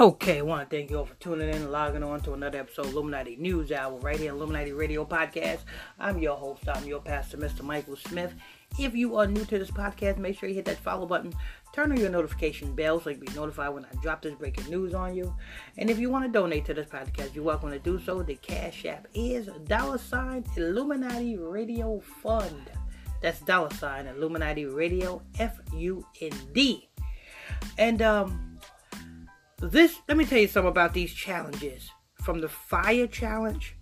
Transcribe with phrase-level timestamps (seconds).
[0.00, 2.60] Okay, I want to thank you all for tuning in and logging on to another
[2.60, 5.62] episode of Illuminati News Hour right here, Illuminati Radio Podcast.
[5.98, 7.62] I'm your host, I'm your pastor, Mr.
[7.62, 8.32] Michael Smith.
[8.78, 11.32] If you are new to this podcast, make sure you hit that follow button,
[11.72, 14.70] turn on your notification bell so you can be notified when I drop this breaking
[14.70, 15.34] news on you.
[15.78, 18.22] And if you want to donate to this podcast, you're welcome to do so.
[18.22, 22.70] The Cash App is dollar sign Illuminati Radio Fund.
[23.20, 26.88] That's dollar sign Illuminati Radio F U N D.
[27.76, 28.47] And um
[29.60, 31.90] this let me tell you something about these challenges.
[32.22, 33.76] From the fire challenge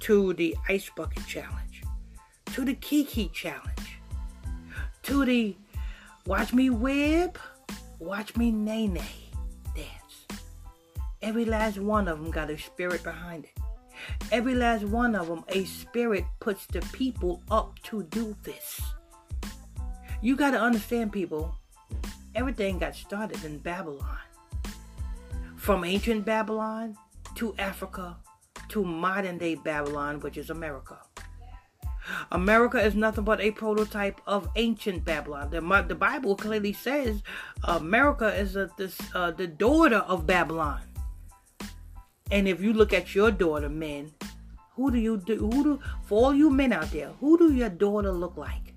[0.00, 1.82] to the ice bucket challenge
[2.46, 3.98] to the kiki challenge
[5.02, 5.56] to the
[6.26, 7.38] watch me whip
[7.98, 9.30] watch me nay nay
[9.74, 10.26] dance.
[11.22, 13.62] Every last one of them got a spirit behind it.
[14.32, 18.80] Every last one of them a spirit puts the people up to do this.
[20.22, 21.54] You got to understand people
[22.34, 24.18] everything got started in babylon
[25.60, 26.96] from ancient Babylon
[27.34, 28.16] to Africa
[28.70, 30.98] to modern day Babylon, which is America.
[32.32, 35.50] America is nothing but a prototype of ancient Babylon.
[35.50, 37.22] The, the Bible clearly says
[37.64, 40.80] America is a, this, uh, the daughter of Babylon.
[42.30, 44.12] And if you look at your daughter, men,
[44.76, 45.36] who do you do?
[45.36, 47.10] Who do for all you men out there?
[47.20, 48.74] Who do your daughter look like?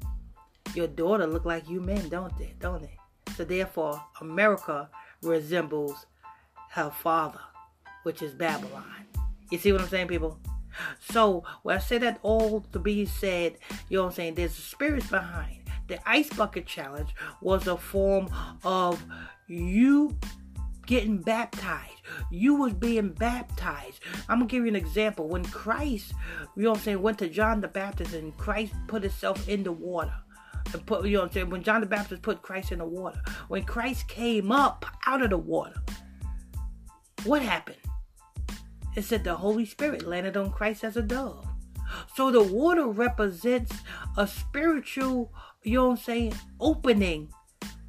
[0.76, 2.56] Your daughter look like you men, don't they?
[2.60, 2.98] Don't they?
[3.38, 4.90] So therefore, America
[5.22, 6.06] resembles
[6.74, 7.40] her father,
[8.02, 9.06] which is Babylon.
[9.52, 10.40] You see what I'm saying, people?
[11.00, 13.58] So, when I say that all to be said,
[13.90, 14.36] you know what I'm saying?
[14.36, 15.60] There's spirits behind.
[15.88, 18.28] The ice bucket challenge was a form
[18.64, 19.04] of
[19.48, 20.18] you
[20.88, 22.02] getting baptized.
[22.32, 24.00] You was being baptized.
[24.28, 25.28] I'm gonna give you an example.
[25.28, 26.14] When Christ,
[26.56, 29.62] you know what I'm saying, went to John the Baptist and Christ put himself in
[29.62, 30.14] the water.
[30.74, 32.86] And put you know what I'm saying, when John the Baptist put Christ in the
[32.86, 33.22] water.
[33.48, 35.76] When Christ came up out of the water,
[37.26, 37.78] what happened?
[38.96, 41.48] It said the Holy Spirit landed on Christ as a dove.
[42.16, 43.74] So the water represents
[44.18, 45.32] a spiritual,
[45.64, 47.34] you know what I'm saying, opening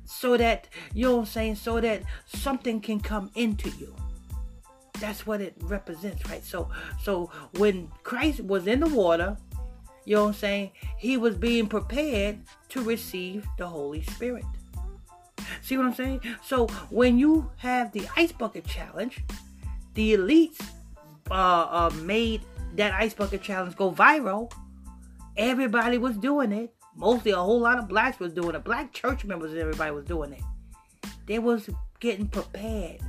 [0.05, 3.95] so that, you know what I'm saying, so that something can come into you.
[5.01, 6.45] That's what it represents, right?
[6.45, 6.71] So
[7.03, 9.37] so when Christ was in the water,
[10.05, 14.45] you know what I'm saying, he was being prepared to receive the Holy Spirit.
[15.65, 16.21] See what I'm saying?
[16.43, 19.25] So when you have the ice bucket challenge,
[19.95, 20.61] the elites
[21.31, 22.43] uh, uh, made
[22.75, 24.53] that ice bucket challenge go viral.
[25.39, 26.75] Everybody was doing it.
[26.95, 28.63] Mostly a whole lot of blacks was doing it.
[28.63, 30.43] Black church members and everybody was doing it.
[31.25, 33.01] They was getting prepared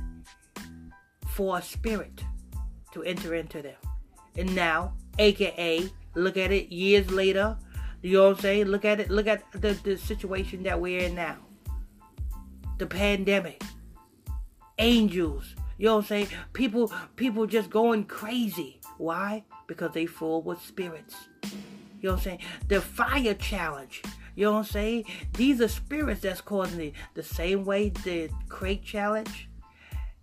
[1.28, 2.24] for a spirit
[2.94, 3.76] to enter into them.
[4.34, 7.58] And now, aka, look at it years later.
[8.00, 8.64] You know what I'm saying?
[8.68, 9.10] Look at it.
[9.10, 11.36] Look at the, the situation that we're in now
[12.78, 13.62] the pandemic,
[14.78, 15.54] angels.
[15.78, 16.28] You know what I'm saying?
[16.52, 18.80] People, people just going crazy.
[18.98, 19.44] Why?
[19.66, 21.14] Because they full with spirits.
[21.42, 21.50] You
[22.04, 22.38] know what I'm saying?
[22.68, 24.02] The fire challenge.
[24.34, 25.04] You know what I'm saying?
[25.34, 26.94] These are spirits that's causing it.
[27.14, 29.48] The same way the crate challenge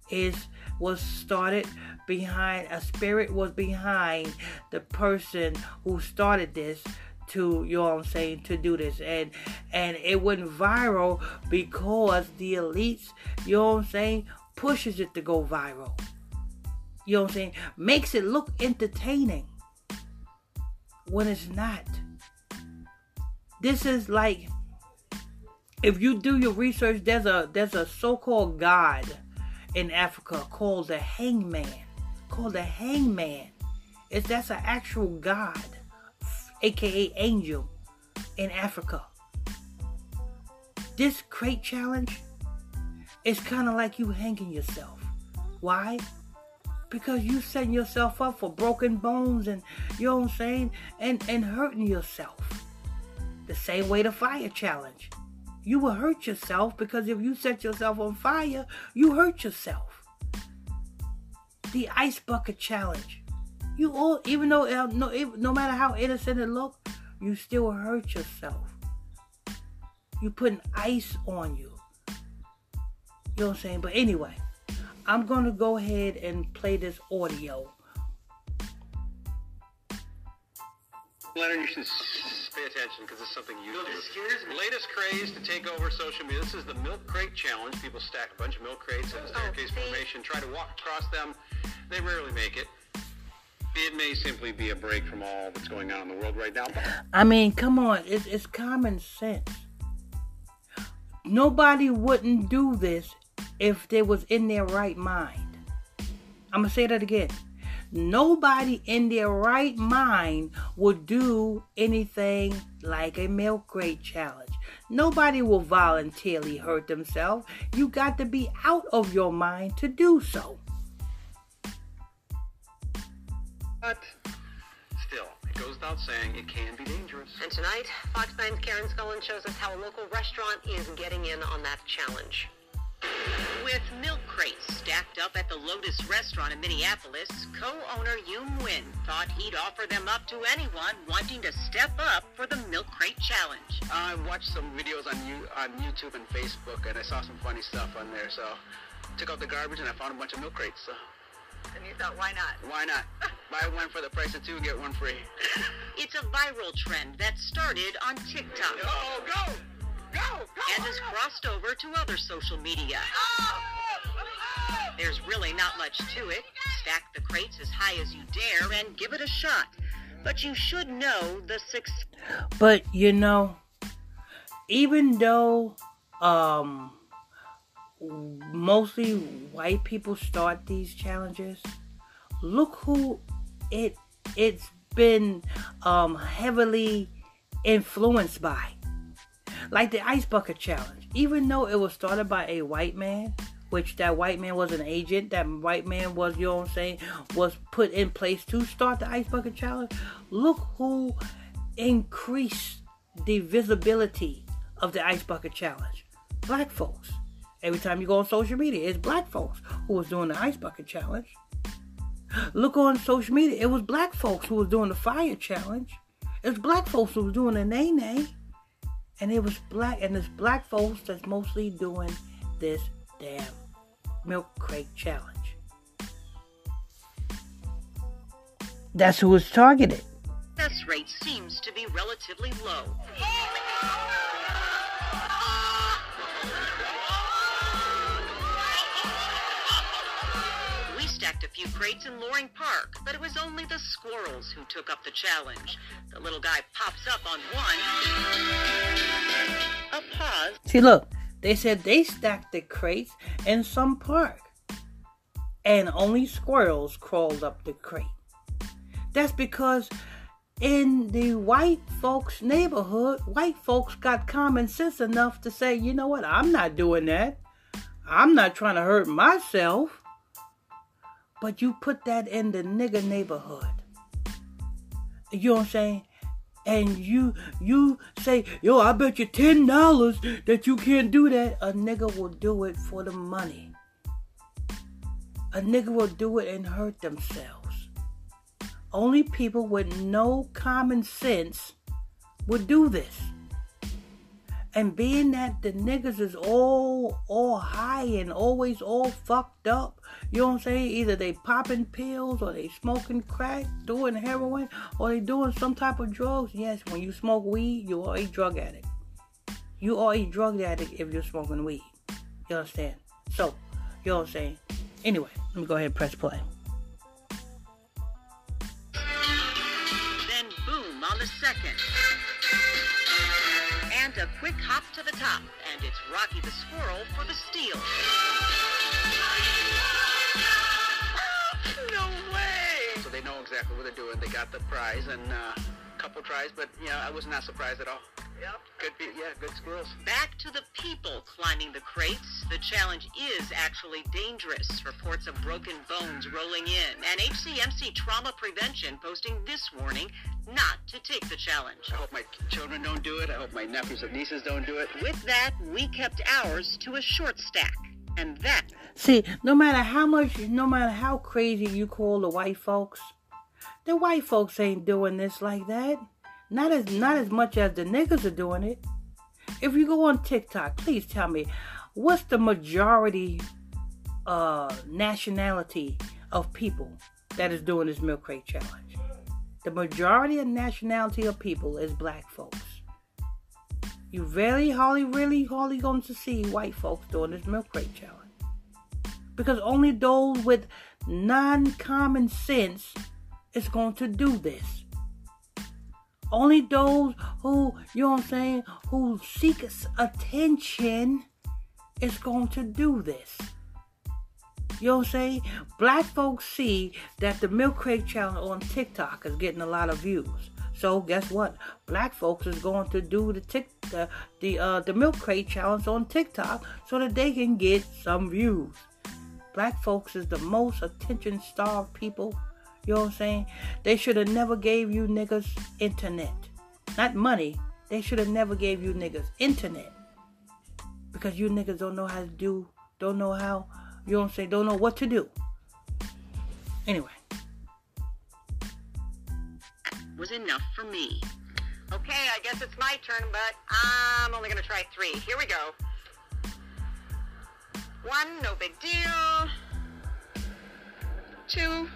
[0.10, 0.48] is
[0.80, 1.68] was started
[2.08, 4.34] behind a spirit was behind
[4.72, 6.84] the person who started this
[7.30, 9.00] to you know what I'm saying to do this.
[9.02, 9.32] And
[9.72, 13.10] and it went viral because the elites
[13.46, 14.26] you know what I'm saying
[14.56, 16.00] pushes it to go viral.
[17.06, 17.54] You know what I'm saying?
[17.78, 19.48] Makes it look entertaining
[21.10, 21.86] when it's not.
[23.62, 24.50] This is like
[25.82, 29.06] if you do your research there's a there's a so-called god
[29.76, 31.68] in Africa called the hangman.
[32.30, 33.48] Called the hangman.
[34.10, 35.66] It's that's an actual god
[36.64, 37.70] aka Angel,
[38.38, 39.04] in Africa.
[40.96, 42.22] This crate challenge
[43.26, 45.00] is kind of like you hanging yourself.
[45.60, 46.00] Why?
[46.90, 49.62] Because you setting yourself up for broken bones and
[49.98, 52.40] you know what I'm saying, and and hurting yourself.
[53.48, 55.10] The same way the fire challenge.
[55.66, 60.04] You will hurt yourself because if you set yourself on fire, you hurt yourself.
[61.72, 63.23] The ice bucket challenge
[63.78, 66.78] you all, even though uh, no, no matter how innocent it looks,
[67.20, 68.74] you still hurt yourself.
[70.22, 71.72] You putting ice on you.
[73.36, 73.82] You know what I'm saying?
[73.82, 74.36] But anyway,
[75.06, 77.70] I'm gonna go ahead and play this audio.
[81.36, 81.88] Leonard, you should
[82.56, 84.56] pay attention because it's something you do.
[84.56, 86.42] Latest craze to take over social media.
[86.42, 87.82] This is the milk crate challenge.
[87.82, 90.78] People stack a bunch of milk crates in a staircase oh, formation, try to walk
[90.78, 91.34] across them.
[91.90, 92.68] They rarely make it.
[93.76, 96.54] It may simply be a break from all that's going on in the world right
[96.54, 96.68] now.
[97.12, 99.50] I mean, come on, it's, it's common sense.
[101.26, 103.16] Nobody wouldn't do this
[103.60, 105.58] if they was in their right mind.
[106.52, 107.30] I'm to say that again.
[107.92, 114.50] Nobody in their right mind would do anything like a milk crate challenge.
[114.90, 117.46] Nobody will voluntarily hurt themselves.
[117.76, 120.60] You got to be out of your mind to do so.
[123.84, 123.98] But
[125.10, 127.28] still, it goes without saying it can be dangerous.
[127.44, 127.84] And tonight,
[128.14, 131.80] Fox 9's Karen Scullin shows us how a local restaurant is getting in on that
[131.86, 132.48] challenge.
[133.66, 137.28] With milk crates stacked up at the Lotus restaurant in Minneapolis,
[137.60, 142.48] co-owner Yoon Win thought he'd offer them up to anyone wanting to step up for
[142.48, 143.84] the milk crate challenge.
[143.92, 147.62] I watched some videos on you on YouTube and Facebook, and I saw some funny
[147.62, 148.30] stuff on there.
[148.30, 148.48] So,
[149.18, 150.80] took out the garbage and I found a bunch of milk crates.
[150.86, 150.94] So,
[151.76, 152.70] And you thought, why not?
[152.70, 153.04] why not?
[153.52, 155.16] Buy one for the price of two, get one free.
[155.96, 158.90] It's a viral trend that started on TikTok Go,
[159.28, 159.54] go, go,
[160.12, 160.46] go!
[160.76, 162.98] and has crossed over to other social media.
[164.98, 166.44] There's really not much to it.
[166.82, 169.68] Stack the crates as high as you dare and give it a shot.
[170.24, 172.06] But you should know the success.
[172.58, 173.56] But you know,
[174.68, 175.76] even though
[176.22, 176.92] um
[178.52, 179.16] mostly
[179.52, 181.62] white people start these challenges,
[182.42, 183.20] look who
[183.72, 183.96] it
[184.36, 185.44] it's been
[185.84, 187.10] um heavily
[187.64, 188.70] influenced by.
[189.72, 191.08] Like the ice bucket challenge.
[191.14, 193.34] Even though it was started by a white man,
[193.70, 196.74] which that white man was an agent, that white man was, you know what I'm
[196.74, 196.98] saying,
[197.36, 199.92] was put in place to start the ice bucket challenge.
[200.30, 201.16] Look who
[201.78, 202.82] increased
[203.26, 204.46] the visibility
[204.78, 206.06] of the ice bucket challenge.
[206.42, 207.12] Black folks.
[207.64, 210.58] Every time you go on social media, it's black folks who was doing the ice
[210.58, 211.34] bucket challenge.
[212.54, 215.94] Look on social media, it was black folks who was doing the fire challenge.
[216.44, 218.28] It was black folks who was doing the nay nay.
[219.22, 222.12] And it was black and it's black folks that's mostly doing
[222.60, 222.82] this
[223.18, 223.46] damn
[224.26, 225.56] milk crate challenge.
[228.94, 230.02] That's who was targeted.
[230.58, 232.96] Success rate seems to be relatively low.
[241.44, 245.04] A few crates in Loring Park, but it was only the squirrels who took up
[245.04, 245.78] the challenge.
[246.14, 247.76] The little guy pops up on one.
[249.92, 250.54] A pause.
[250.66, 251.12] See, look,
[251.42, 253.12] they said they stacked the crates
[253.46, 254.40] in some park,
[255.66, 258.06] and only squirrels crawled up the crate.
[259.12, 259.90] That's because
[260.62, 266.08] in the white folks' neighborhood, white folks got common sense enough to say, you know
[266.08, 267.40] what, I'm not doing that.
[268.08, 270.03] I'm not trying to hurt myself.
[271.44, 273.68] But you put that in the nigger neighborhood.
[275.30, 276.04] You know what I'm saying?
[276.66, 281.58] and you you say, yo, I bet you ten dollars that you can't do that,
[281.60, 283.74] a nigga will do it for the money.
[285.52, 287.90] A nigga will do it and hurt themselves.
[288.94, 291.74] Only people with no common sense
[292.48, 293.20] would do this.
[294.76, 300.00] And being that the niggas is all all high and always all fucked up,
[300.34, 300.88] you know what I'm saying?
[300.88, 306.00] Either they popping pills or they smoking crack, doing heroin, or they doing some type
[306.00, 306.56] of drugs.
[306.56, 308.88] Yes, when you smoke weed, you are a drug addict.
[309.80, 311.84] You are a drug addict if you're smoking weed.
[312.50, 312.96] You understand?
[313.30, 313.54] So,
[314.04, 314.58] you know what I'm saying?
[315.06, 316.40] Anyway, let me go ahead and press play.
[318.92, 321.78] Then boom on the second.
[324.02, 327.78] And a quick hop to the top, and it's Rocky the Squirrel for the steal.
[333.64, 334.20] Exactly what they're doing.
[334.20, 337.82] They got the prize and uh, a couple tries, but yeah, I was not surprised
[337.82, 338.00] at all.
[338.42, 338.60] Yep.
[338.80, 339.88] Good, be- yeah, good squirrels.
[340.06, 342.46] Back to the people climbing the crates.
[342.50, 344.86] The challenge is actually dangerous.
[344.86, 347.04] Reports of broken bones rolling in.
[347.10, 350.10] And HCMC Trauma Prevention posting this warning
[350.48, 351.90] not to take the challenge.
[351.92, 353.30] I hope my children don't do it.
[353.30, 354.90] I hope my nephews and nieces don't do it.
[355.02, 357.74] With that, we kept ours to a short stack.
[358.18, 358.66] And that
[358.96, 363.02] See, no matter how much, no matter how crazy you call the white folks,
[363.86, 365.98] the white folks ain't doing this like that.
[366.50, 368.80] Not as not as much as the niggas are doing it.
[369.62, 371.48] If you go on TikTok, please tell me
[371.94, 373.42] what's the majority
[374.26, 375.98] uh nationality
[376.32, 376.92] of people
[377.36, 378.98] that is doing this milk crate challenge.
[379.64, 382.60] The majority of nationality of people is black folks.
[384.12, 388.20] You very hardly, really hardly going to see white folks doing this milk crate challenge.
[389.36, 390.68] Because only those with
[391.08, 392.94] non-common sense
[393.54, 394.86] is going to do this.
[396.32, 399.64] Only those who, you know what I'm saying, who seek
[400.00, 401.26] attention
[402.02, 403.38] is going to do this.
[404.80, 405.42] You know what I'm saying?
[405.78, 410.00] Black folks see that the milk crate challenge on TikTok is getting a lot of
[410.00, 410.28] views.
[410.74, 411.56] So guess what?
[411.86, 415.88] Black folks is going to do the tick the the uh, the milk crate challenge
[415.88, 418.74] on TikTok so that they can get some views.
[419.54, 422.36] Black folks is the most attention starved people.
[422.86, 423.46] You know what I'm saying?
[423.84, 425.48] They should have never gave you niggas
[425.80, 426.34] internet.
[426.98, 427.56] Not money.
[427.90, 429.94] They should have never gave you niggas internet.
[431.12, 432.68] Because you niggas don't know how to do,
[433.00, 433.68] don't know how,
[434.06, 435.30] you know what I'm saying, don't know what to do.
[436.88, 437.12] Anyway.
[440.18, 441.22] Was enough for me.
[441.92, 445.14] Okay, I guess it's my turn, but I'm only gonna try three.
[445.20, 445.72] Here we go.
[448.06, 449.48] One, no big deal.
[451.48, 451.88] Two,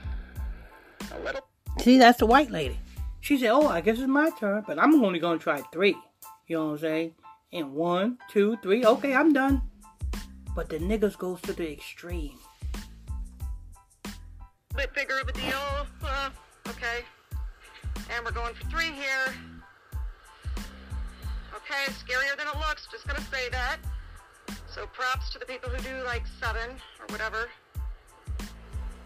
[1.12, 1.42] a little.
[1.80, 2.80] See, that's the white lady.
[3.22, 5.96] She said, Oh, I guess it's my turn, but I'm only gonna try three.
[6.48, 7.16] You know what I'm saying?
[7.54, 9.62] And one, two, three, okay, I'm done.
[10.56, 12.38] But the niggas goes to the extreme.
[14.76, 15.88] bit bigger of a deal.
[16.04, 16.30] Uh,
[16.68, 17.04] okay.
[18.14, 19.34] And we're going for three here.
[21.56, 22.88] Okay, scarier than it looks.
[22.92, 23.78] Just gonna say that.
[24.70, 27.50] So props to the people who do like seven or whatever.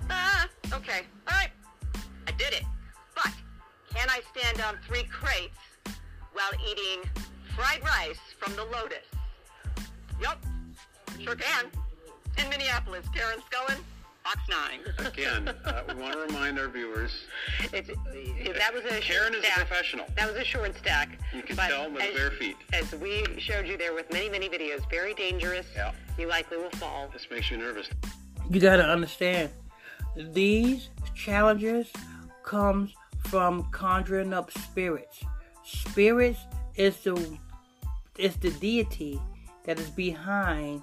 [0.10, 1.02] Ah, okay.
[1.28, 1.38] All
[4.62, 5.58] I stand on three crates
[6.34, 7.10] while eating
[7.56, 9.06] fried rice from the Lotus?
[10.22, 10.44] Yup.
[11.20, 11.66] Sure can.
[12.38, 13.80] In Minneapolis, Karen Scullin,
[14.24, 15.08] Fox 9.
[15.08, 17.12] Again, uh, we want to remind our viewers,
[17.74, 19.56] It's, that was a Karen short is a stack.
[19.56, 20.06] professional.
[20.16, 21.20] That was a short stack.
[21.34, 22.56] You can but tell with as, bare feet.
[22.72, 25.66] As we showed you there with many, many videos, very dangerous.
[25.76, 25.92] Yeah.
[26.20, 27.10] You likely will fall.
[27.12, 27.90] This makes you nervous.
[28.50, 29.50] You gotta understand,
[30.16, 31.88] these challenges
[32.44, 32.94] comes
[33.26, 35.24] from conjuring up spirits.
[35.64, 36.40] Spirits
[36.76, 37.38] is the
[38.18, 39.20] is the deity
[39.64, 40.82] that is behind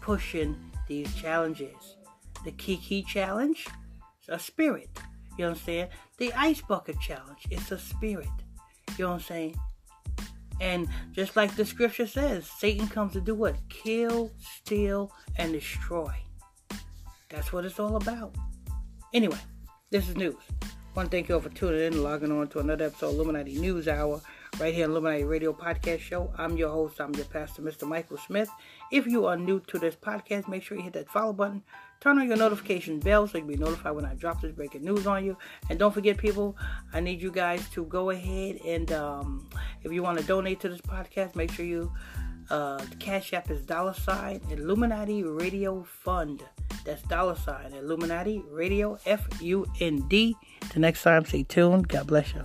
[0.00, 1.96] pushing these challenges.
[2.44, 3.66] The Kiki challenge,
[4.22, 4.88] is a spirit.
[5.36, 5.88] You know what I'm saying?
[6.18, 8.28] The ice bucket challenge, it's a spirit.
[8.96, 9.56] You know what I'm saying?
[10.60, 13.56] And just like the scripture says, Satan comes to do what?
[13.68, 16.12] Kill, steal, and destroy.
[17.28, 18.34] That's what it's all about.
[19.14, 19.38] Anyway,
[19.90, 20.42] this is news.
[20.98, 23.14] Want to thank you all for tuning in and logging on to another episode of
[23.14, 24.20] Illuminati News Hour
[24.58, 26.32] right here on Illuminati Radio Podcast Show.
[26.36, 27.86] I'm your host, I'm your pastor, Mr.
[27.86, 28.50] Michael Smith.
[28.90, 31.62] If you are new to this podcast, make sure you hit that follow button,
[32.00, 34.82] turn on your notification bell so you can be notified when I drop this breaking
[34.82, 35.38] news on you.
[35.70, 36.56] And don't forget, people,
[36.92, 39.48] I need you guys to go ahead and um,
[39.84, 41.92] if you want to donate to this podcast, make sure you
[42.50, 46.44] uh, the Cash App is dollar sign Illuminati Radio Fund.
[46.84, 50.34] That's dollar sign Illuminati Radio F U N D.
[50.70, 51.88] Till next time, stay tuned.
[51.88, 52.44] God bless you.